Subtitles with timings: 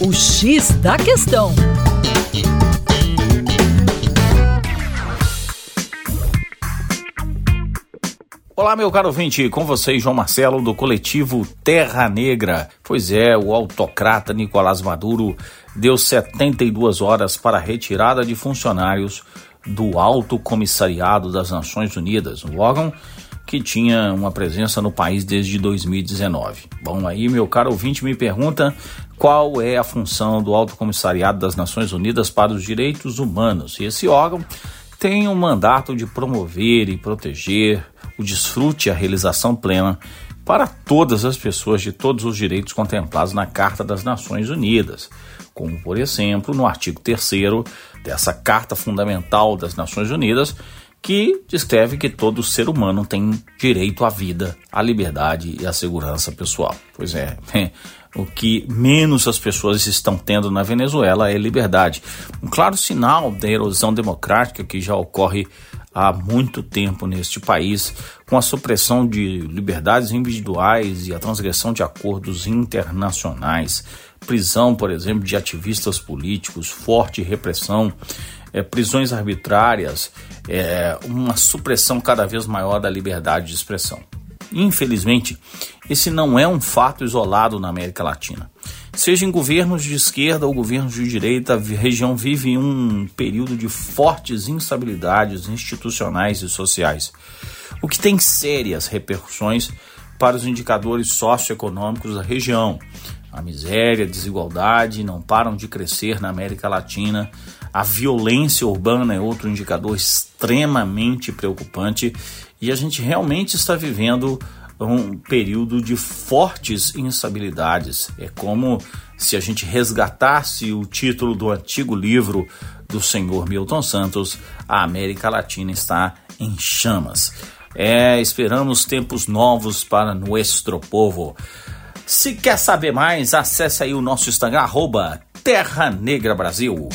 [0.00, 1.52] O X da Questão.
[8.54, 12.68] Olá, meu caro ouvinte, com vocês, João Marcelo, do coletivo Terra Negra.
[12.84, 15.36] Pois é, o autocrata Nicolás Maduro
[15.74, 19.24] deu 72 horas para a retirada de funcionários
[19.66, 22.92] do Alto Comissariado das Nações Unidas, um órgão
[23.48, 26.66] que tinha uma presença no país desde 2019.
[26.82, 28.76] Bom, aí, meu caro ouvinte me pergunta
[29.16, 33.80] qual é a função do Alto Comissariado das Nações Unidas para os Direitos Humanos.
[33.80, 34.44] E esse órgão
[34.98, 37.82] tem o um mandato de promover e proteger
[38.18, 39.98] o desfrute e a realização plena
[40.44, 45.08] para todas as pessoas de todos os direitos contemplados na Carta das Nações Unidas,
[45.54, 47.30] como, por exemplo, no artigo 3
[48.04, 50.54] dessa Carta Fundamental das Nações Unidas,
[51.00, 56.32] que descreve que todo ser humano tem direito à vida, à liberdade e à segurança
[56.32, 56.74] pessoal.
[56.94, 57.36] Pois é,
[58.14, 62.02] o que menos as pessoas estão tendo na Venezuela é liberdade.
[62.42, 65.46] Um claro sinal da erosão democrática que já ocorre
[65.94, 67.94] há muito tempo neste país,
[68.26, 73.84] com a supressão de liberdades individuais e a transgressão de acordos internacionais,
[74.26, 77.92] prisão, por exemplo, de ativistas políticos, forte repressão,
[78.52, 80.12] é, prisões arbitrárias,
[80.48, 84.00] é, uma supressão cada vez maior da liberdade de expressão.
[84.52, 85.38] Infelizmente,
[85.88, 88.50] esse não é um fato isolado na América Latina.
[88.94, 93.68] Seja em governos de esquerda ou governos de direita, a região vive um período de
[93.68, 97.12] fortes instabilidades institucionais e sociais,
[97.80, 99.70] o que tem sérias repercussões
[100.18, 102.78] para os indicadores socioeconômicos da região.
[103.32, 107.30] A miséria, a desigualdade não param de crescer na América Latina.
[107.72, 112.12] A violência urbana é outro indicador extremamente preocupante
[112.60, 114.38] e a gente realmente está vivendo
[114.80, 118.10] um período de fortes instabilidades.
[118.18, 118.78] É como
[119.16, 122.46] se a gente resgatasse o título do antigo livro
[122.88, 127.32] do senhor Milton Santos, A América Latina está em chamas.
[127.74, 131.36] É, esperamos tempos novos para nuestro povo.
[132.08, 136.88] Se quer saber mais, acesse aí o nosso Instagram, arroba Terra Negra Brasil.